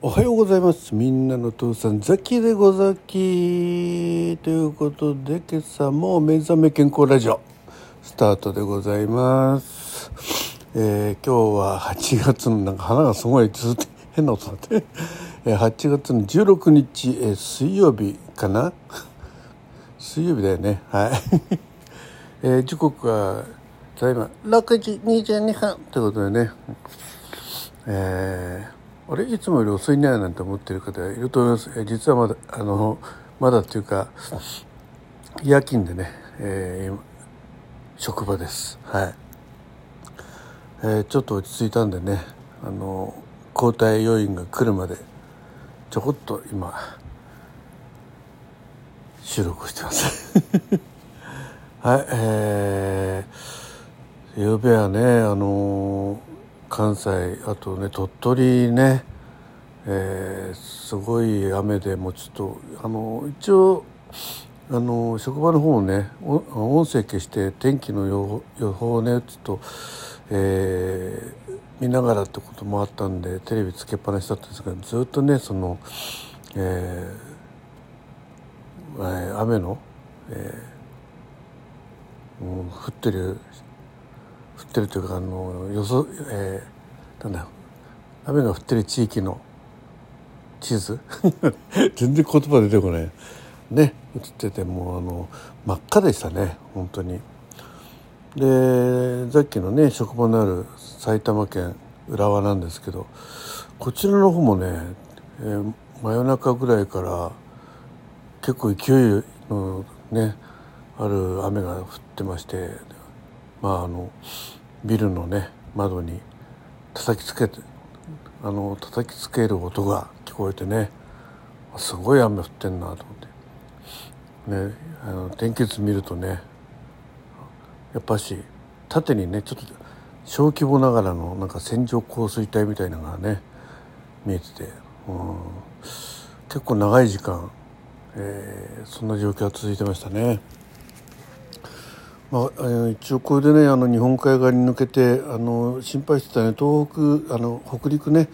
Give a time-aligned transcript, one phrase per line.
[0.00, 0.94] おはようございます。
[0.94, 4.38] みんなの父さんザキでござき。
[4.44, 7.40] ということで今朝も目覚め健康ラジオ
[8.00, 10.12] スタートでございます、
[10.76, 14.84] えー今日は8月のなんか花がすごいずっと変な音になって、
[15.44, 18.72] えー8月の16日、えー水曜日かな？
[19.98, 20.80] 水曜日だよね。
[20.90, 21.10] はい、
[22.46, 23.42] えー時刻は
[23.96, 26.52] ただいま6時22分ということでね。
[27.88, 28.77] えー
[29.10, 32.98] あれいつもより遅いねなんて思ってる方いると思います、実はまだあの
[33.40, 34.08] まだっていうか
[35.42, 36.98] 夜勤でね、えー
[38.00, 38.78] 職場です。
[38.84, 39.14] はい、
[40.82, 42.20] えーちょっと落ち着いたんでね
[42.62, 43.12] あの
[43.54, 44.96] 交代要員が来るまで
[45.90, 46.72] ちょこっと今
[49.22, 50.38] 収録してます。
[51.80, 56.20] はいえー、ゆうべはねあの
[56.68, 59.04] 関西あとね鳥取ね、
[59.86, 63.84] えーすごい雨でもうちょっとあの一応
[64.70, 69.60] あの職場の方もね音声消して天気の予報予報をねちょっと、
[70.30, 75.78] えー見ながらってこともあったんでテレビつけっぱなしだったんですけどずっとねその、
[76.56, 79.78] えー雨の、
[80.30, 83.36] えーもう降ってる
[84.68, 87.46] ってるというかあの予想、えーなんだ
[88.26, 89.40] 雨が降ってる地域の
[90.60, 91.00] 地図？
[91.96, 93.10] 全然言葉出てこない。
[93.70, 95.28] ね映っててもうあの
[95.66, 97.20] 真っ赤でしたね本当に。
[98.36, 101.74] でさっきのね職場のある埼玉県
[102.08, 103.06] 浦和なんですけど
[103.78, 104.66] こちらの方もね、
[105.40, 107.32] えー真夜中ぐらいから
[108.40, 110.36] 結構勢いのね
[110.96, 112.70] ある雨が降ってまして
[113.60, 114.08] まああの
[114.84, 116.20] ビルのね窓に
[116.94, 117.60] 叩きつけて
[118.42, 120.90] あの叩きつける音が聞こえてね
[121.76, 123.12] すごい雨降ってんなと思
[124.56, 126.40] ってねあの天気図見るとね
[127.92, 128.36] やっぱし
[128.88, 129.72] 縦にねちょっと
[130.24, 133.40] 小規模ながらのなんか線状降水帯みたいなのがね
[134.26, 134.68] 見えてて、
[135.08, 135.36] うん、
[136.48, 137.50] 結構長い時間、
[138.16, 140.40] えーそんな状況が続いてましたね。
[142.30, 146.86] まあ、一応これでねあの日本海側に抜けてあの心配してたね東
[147.26, 148.28] 北あの北陸ね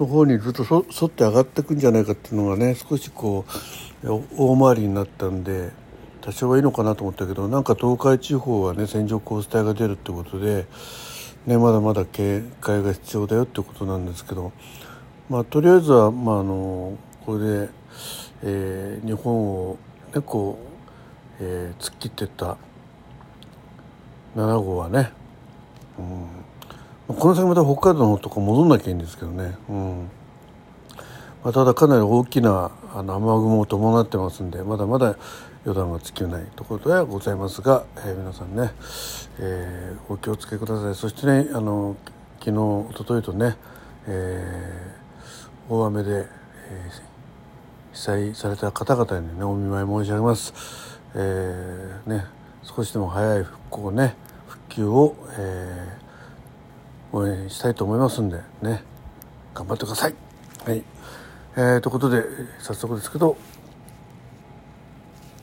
[0.00, 3.44] の方にずっとそ沿って上がっていくんじゃないかっていうのがね少しこ
[4.02, 5.70] う大回りになったんで
[6.22, 10.66] 多少はいいのかなと思ったけどなんか東海地方はね線状降水帯が出るってことで、
[11.46, 14.52] ね、まだまだ警戒が必要だよってことなんですけど、
[15.30, 17.68] まあ、とりあえずは、まあ、あのこれで、
[18.42, 19.78] えー日本を、
[20.12, 20.58] ね、こ
[21.40, 22.56] う、えー突っ切ってった
[24.36, 25.10] 7号はね、
[27.08, 30.10] うん、この先また北海道の方とか戻んなきゃいいんですけどね、うん。
[31.42, 35.16] まあ、ただかなり大きなあの雨雲を伴ってますんでまだまだ
[35.64, 38.72] 予断がつきないところではございますが、えー皆さんね、
[39.38, 40.94] えーお気をつけください。
[40.94, 41.96] そしてねあの
[42.40, 43.56] 昨日一昨日とね、
[44.06, 45.06] えー
[45.68, 46.26] 大雨で、
[46.70, 46.90] え
[47.92, 50.52] 被災された方々にねお見舞い申し上げます、
[51.14, 52.26] えね
[52.62, 54.14] 少しでも早い復興をね
[54.76, 56.06] 復旧を、えー
[57.12, 58.82] 応援したいと思いますんでね。
[59.54, 60.14] 頑張ってください。
[60.66, 60.82] はい、
[61.56, 62.24] えーということで
[62.60, 63.38] 早速ですけど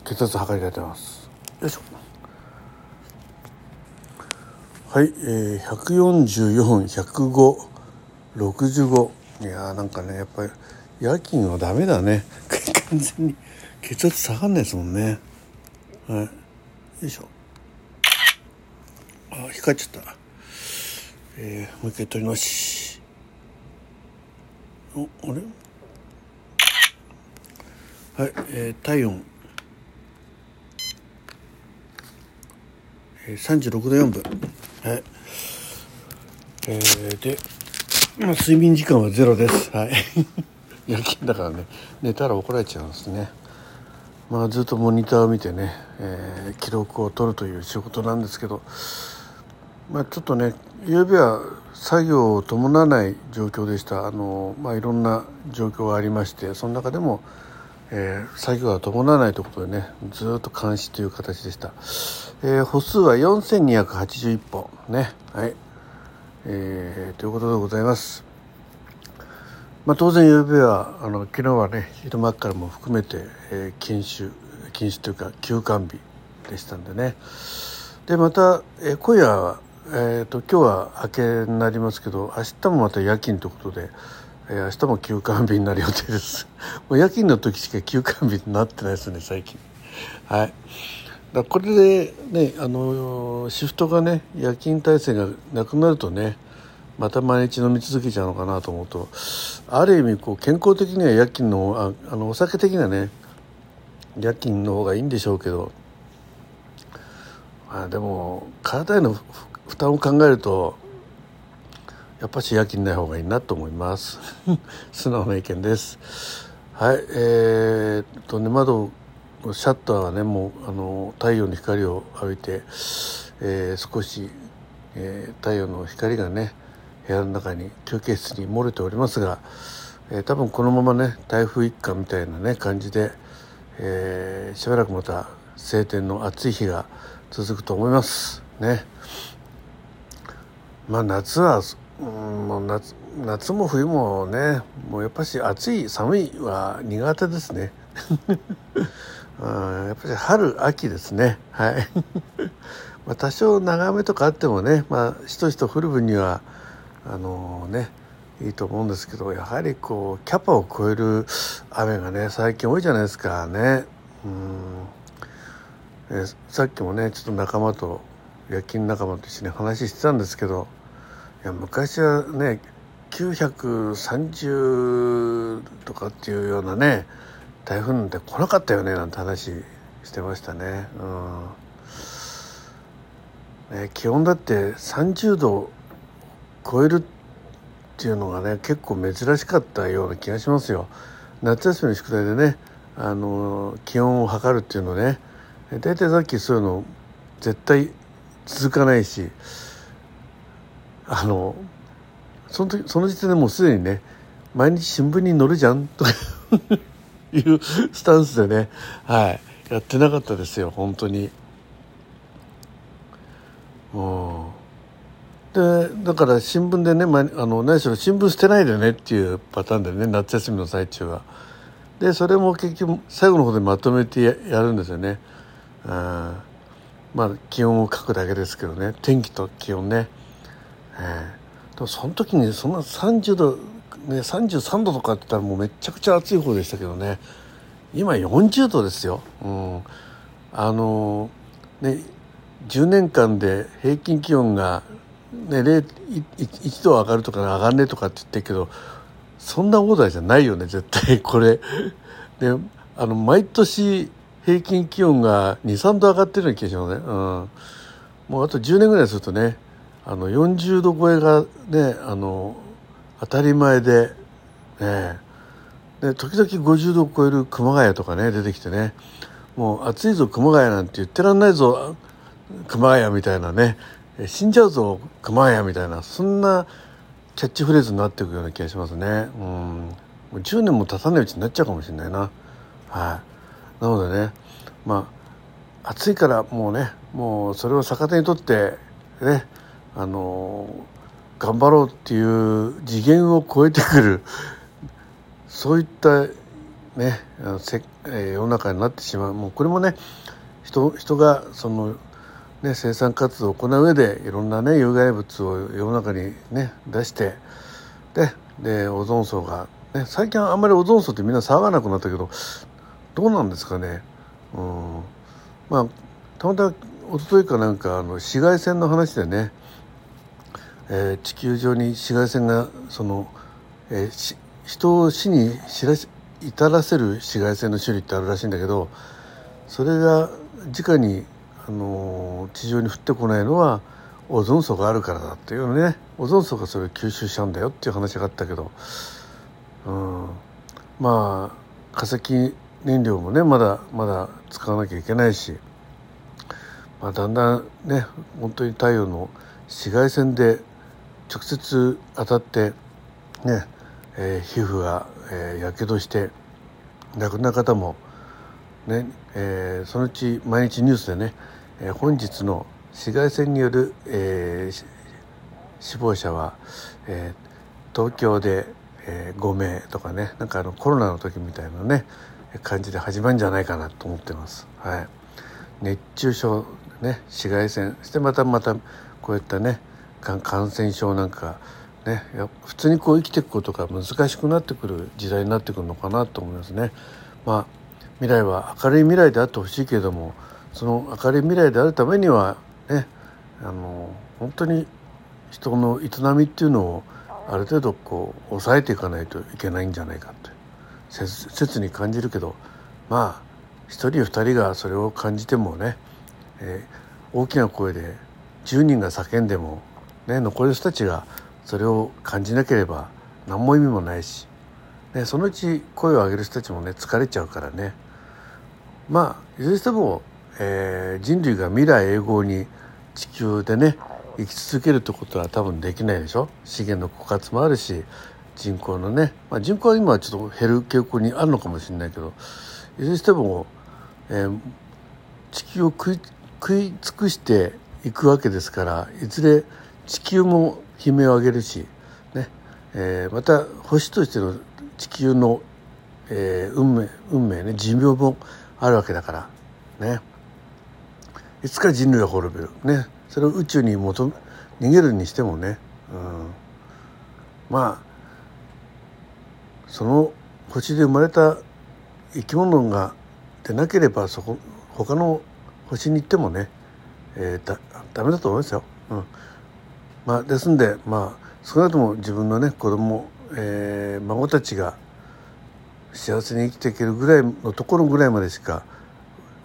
[0.03, 1.29] 血圧測りたいと思います。
[1.61, 1.81] よいしょ。
[4.89, 5.59] はい、えー、
[8.37, 9.09] 14410565
[9.41, 10.51] いやーなんかねやっぱり
[10.99, 12.23] 夜勤はダメだね。
[12.89, 13.35] 完全に
[13.81, 15.17] 血圧下がんないですもんね。
[16.07, 16.25] はい。
[16.25, 16.29] よ
[17.01, 17.32] いしょ
[19.35, 20.15] あ光っちゃった。
[21.37, 23.01] えー、もう一回取り直し
[24.95, 25.41] おあれ？
[28.15, 29.23] はい、えー、体温。
[33.27, 34.21] えー、36度4分。
[34.83, 35.03] はい。
[36.67, 37.37] えー、で、
[38.19, 39.71] まあ、睡眠時間はゼロです。
[39.75, 39.93] はい。
[40.85, 41.65] 夜勤だからね。
[42.03, 43.31] 寝たら怒られちゃうんですね。
[44.29, 48.61] まあずっとモニターを見てね、えー記録を取るという仕事なんですけど。
[49.93, 50.55] まあちょっとね
[50.87, 51.39] 夕べは
[51.75, 54.07] 作業を伴わない状況でした。
[54.07, 57.21] あの、まあ、いろんな状況がありましてその中でも、
[57.91, 61.73] えー作業が伴わないということでねずっと監視という形でした、
[62.43, 65.11] えー歩数は4281本ね。
[65.31, 65.55] はい、
[66.47, 68.23] えーということでございます。
[69.85, 73.17] まあ、当然夕べはあの昨日はね昼間からも含めて、
[73.51, 74.31] えー禁酒
[74.71, 75.99] 禁酒というか休館日
[76.49, 77.15] でしたんでね。
[78.07, 83.89] でまた、えー今夜は、えー、と今日は明けになりますけど明日もまた夜勤ということで、
[84.49, 86.47] えー、明日も休館日になる予定です。
[86.89, 89.59] もう夜勤の時しか休館日になってないですね最近。
[90.27, 90.53] はい。
[91.33, 96.37] だこれでねあのシフトがね夜勤体制がなくなるとね
[96.97, 99.09] また毎日飲み続けちゃうのかなと思うと
[99.67, 103.09] ある意味こう健康的には夜勤のああのお酒的にはね
[104.17, 105.73] 夜勤の方がいいんでしょうけど
[107.69, 110.77] あでも体への負担を考えると
[112.19, 114.17] やっぱし夜勤ない方がいいなと思います。
[114.93, 115.99] 素直な意見です。
[116.73, 118.89] はいえー、っとね窓
[119.51, 122.63] シャッターはねもうあの太陽の光を浴びて、
[123.41, 124.29] えー、少し、
[124.95, 126.53] えー、太陽の光がね
[127.05, 129.39] 部屋の中に休憩室に漏れておりますが、
[130.11, 133.11] えー、多分このままね台風一過みたいなね感じで、
[133.79, 135.27] えー、しばらくまた
[135.57, 136.85] 晴天の暑い日が
[137.31, 138.41] 続くと思います。
[138.61, 138.85] ね。
[140.89, 141.61] まあ夏は、
[141.99, 142.95] うん、もう夏
[143.25, 147.71] 夏も冬もねもうやっぱし暑い寒いは苦手ですね。
[149.39, 151.37] やっぱり春秋ですね。
[151.51, 151.87] はい。
[153.05, 156.41] まあ多少長雨とかあってもねまあしとしと降る分には
[157.05, 157.89] あのー、ね
[158.41, 161.25] いいと思うんですけどやはりこうキャパを超える
[161.69, 163.85] 雨がね最近多いじゃないですかね。
[164.25, 164.83] うん。
[166.09, 168.01] えさっきもねちょっと仲間と
[168.49, 170.67] 夜勤仲間と一緒に話してたんですけど
[171.43, 172.59] いや昔はね
[173.11, 177.05] 930とかっていうようなね
[177.65, 179.51] 台風なんて来なかったよねなんて話
[180.03, 180.87] してましたね。
[183.71, 185.69] うん、ね気温だって30度
[186.69, 187.01] 超えるっ
[187.97, 190.87] ていうのがね結構珍しかったような気がしますよ。
[191.41, 192.57] 夏休みの宿題でね
[192.97, 195.19] あの気温を測るっていうのね
[195.71, 196.83] 大体さっきそういうの
[197.41, 197.91] 絶対
[198.45, 199.29] 続かないし
[201.07, 201.55] あの
[202.47, 204.01] その時その時点でもうすでにね
[204.55, 206.05] 毎日新聞に載るじゃんと
[207.33, 207.59] いう
[207.91, 208.69] スタンスでね、
[209.05, 211.31] はい、やってなかったですよ、本当に。
[213.93, 214.45] うん。
[215.53, 221.21] で、だから新聞でね、まあの、何しろ新聞捨てないでねっていうパターンでね、夏休みの最中は。
[221.99, 225.19] で、それも結局最後の方でまとめてやるんですよね。
[225.85, 226.33] うん。
[227.13, 230.07] まあ、気温を書くだけですけどね、天気と気温ね。
[230.97, 233.57] えー、でもその時にそんな30度
[234.07, 237.19] ね、33度とかって言ったらもうめちゃくちゃ暑い方でしたけどね。
[237.95, 239.81] 今40度ですよ、うん、
[240.51, 241.29] あの
[241.81, 241.99] ね
[242.67, 244.81] 10年間で平均気温が、
[245.31, 248.69] ね、1度上がるとか上がんねえとかって言ってるけど
[249.37, 251.21] そんな大台じゃないよね絶対。
[251.21, 251.59] これ。
[252.39, 252.47] で
[252.95, 254.09] あの毎年
[254.45, 257.05] 平均気温が23度上がってるような気がしますね。
[257.05, 257.49] うん、
[258.29, 259.57] もうあと10年ぐらいするとね
[260.05, 262.55] あの40度超えがねあの
[263.19, 264.11] 当たり前で、
[264.79, 265.17] ね、
[266.01, 268.93] で時々50度を超える熊谷とかね出てきてね
[269.55, 271.95] もう暑いぞ熊谷なんて言ってらんないぞ
[272.67, 273.77] 熊谷みたいなね
[274.25, 276.67] 死んじゃうぞ熊谷みたいなそんな
[277.35, 279.05] キャッチフレーズになっていくような気がしますね。
[279.05, 279.95] うん
[280.33, 282.31] もう10年も経たないうちになっちゃうかもしれないな。
[282.89, 283.32] はい。
[283.83, 284.31] なのでね、
[284.85, 285.09] ま
[285.83, 288.77] あ、暑いからもうね、もうそれを逆手にとって、
[289.21, 289.45] ね、
[289.93, 290.73] あの
[291.37, 294.21] 頑張ろうっていう次元を超えてくる
[295.49, 296.27] そういった
[296.95, 299.33] ね、世の中になってしまう。
[299.33, 299.95] もうこれもね
[300.63, 301.97] 人人がその、
[302.61, 307.33] ね、生産活動を行う上でいろんなね有害物を世の中にね出して
[308.13, 312.29] ででオゾン層が、ね、最近あんまりオゾン層ってみんな騒がなくなったけど
[313.15, 314.01] どうなんですかね。
[314.55, 315.03] うん。
[315.69, 315.85] まあ
[316.39, 316.73] たまたま
[317.15, 319.51] 一昨日かなんかあの紫外線の話でね。
[320.89, 323.27] えー、地球上に紫外線がその、
[323.89, 326.09] えー、人を死に知らし
[326.41, 328.89] 至らせる紫外線の種類ってあるらしいんだけど
[329.67, 330.29] それが
[330.77, 331.25] 直に、
[331.67, 333.81] あの、地上に降ってこないのは
[334.29, 335.97] オゾン層があるからだっていうね。
[336.17, 338.71] オゾン層がそれを吸収しちゃうんだよっていう話があったけど、
[339.85, 340.27] うん、
[340.99, 342.53] まあ化石
[342.85, 345.55] 燃料もねまだまだ使わなきゃいけないし、
[347.01, 348.05] まあ、だんだんね
[348.39, 349.29] 本当に太陽の
[349.67, 350.59] 紫外線で
[351.33, 352.73] 直接当たって
[353.45, 353.65] ね、
[354.17, 355.07] えー、皮膚が
[355.59, 356.29] やけどして
[357.17, 357.95] 亡くなる方も
[358.87, 361.33] ね、えー、そのうち毎日ニュースでね、
[361.81, 364.85] えー、本日の紫外線による、えー、
[365.79, 366.53] 死亡者は、
[367.07, 368.65] えー、東京で、
[369.07, 372.05] えー、5名とかねなんかあのコロナの時みたいなね
[372.61, 374.67] 感じで始まるんじゃないかなと思ってます。
[374.79, 375.07] はい、
[375.81, 376.65] 熱中症
[377.01, 378.75] ね紫外線そしてまたまた
[379.21, 379.79] こういったね
[380.21, 381.57] 感染症なんか
[382.05, 382.23] ね
[382.65, 386.91] 普通にこう生きていくことが難しくなってくる時代になってくるのかなと思いますね。
[387.45, 387.83] まあ
[388.19, 390.33] 未来は明るい未来であってほしいけれども
[390.71, 392.57] その明るい未来であるためには
[392.89, 393.05] ね
[393.61, 394.85] あの本当に
[395.51, 397.03] 人の営みっていうのを
[397.49, 400.52] ある程度こう抑えていかないといけないんじゃないかって
[401.13, 402.55] 切に感じるけど
[403.09, 403.41] まあ
[403.87, 405.95] 一人二人がそれを感じてもね、
[406.59, 408.15] えー、大きな声で
[408.65, 409.81] 10人が叫んでも、
[410.25, 411.25] ね、残りの人たちが
[411.65, 413.09] それを感じなければ
[413.47, 414.47] 何も意味もないし、
[415.13, 417.93] ね、そのうち声を上げる人たちもね疲れちゃうからね。
[419.09, 420.21] まあいずれにしても、
[420.59, 422.65] えー、人類が未来永劫に
[423.13, 423.97] 地球でね
[424.37, 426.49] 生き続けるってことは多分できないでしょ？
[426.65, 428.03] 資源の枯渇もあるし
[428.55, 432.33] 人口のね、まあ、人口は今はちょっと減る傾向にあるのかもしれないけど
[432.97, 433.65] いずれにしても、
[434.29, 434.59] えー、
[435.51, 436.19] 地球を食い
[436.61, 437.73] 食い尽くして
[438.05, 439.63] いくわけですからいずれ
[440.07, 441.85] 地球も悲鳴を上げるし、
[442.33, 442.47] ね
[442.93, 444.55] えー、また星としての
[444.97, 445.61] 地球の、
[446.29, 448.37] えー、運命運命ね寿命も
[448.79, 449.49] あるわけだから
[449.99, 450.19] ね。
[451.63, 452.69] いつか人類は滅びる。
[452.83, 453.07] ね。
[453.29, 454.27] それを宇宙に求
[454.79, 455.77] め逃げるにしてもね、
[456.13, 456.49] うん、
[457.69, 458.12] まあ
[459.93, 460.33] その
[460.71, 461.55] 星で生まれた
[462.33, 463.13] 生き物が
[463.63, 464.57] でなければそこ
[464.95, 465.39] 他の
[465.87, 466.67] 星に行ってもね、
[467.35, 467.79] えー、だ
[468.11, 468.81] ダメだと思いますよ。
[469.11, 469.23] うん
[470.25, 474.95] まあ、ですんでまあ少なくとも自分のね子供、えー、孫たちが
[476.11, 478.83] 幸せに生きていけるぐらいのところぐらいまでしか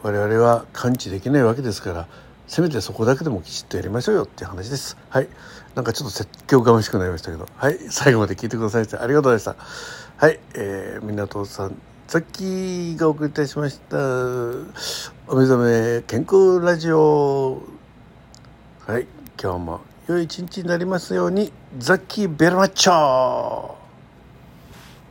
[0.02, 2.06] 我々は感知できないわけですから
[2.48, 4.96] せめてそこだけでもきちっとやりましょうよっていう話です。
[5.10, 5.28] はい。
[5.74, 7.78] なんかちょっと説教がましくなりましたけど、はい。
[7.90, 9.56] 最後まで聞いてくださいありがとうございました。
[10.16, 10.40] はい。
[10.54, 11.76] えー、みなとさん、
[12.06, 13.98] さっきがお送りいたしました。
[15.28, 17.62] お目覚め健康ラジオ。
[18.86, 19.06] はい。
[19.40, 23.77] 今日も良い一日になりますように、ザッキーベルマッチョ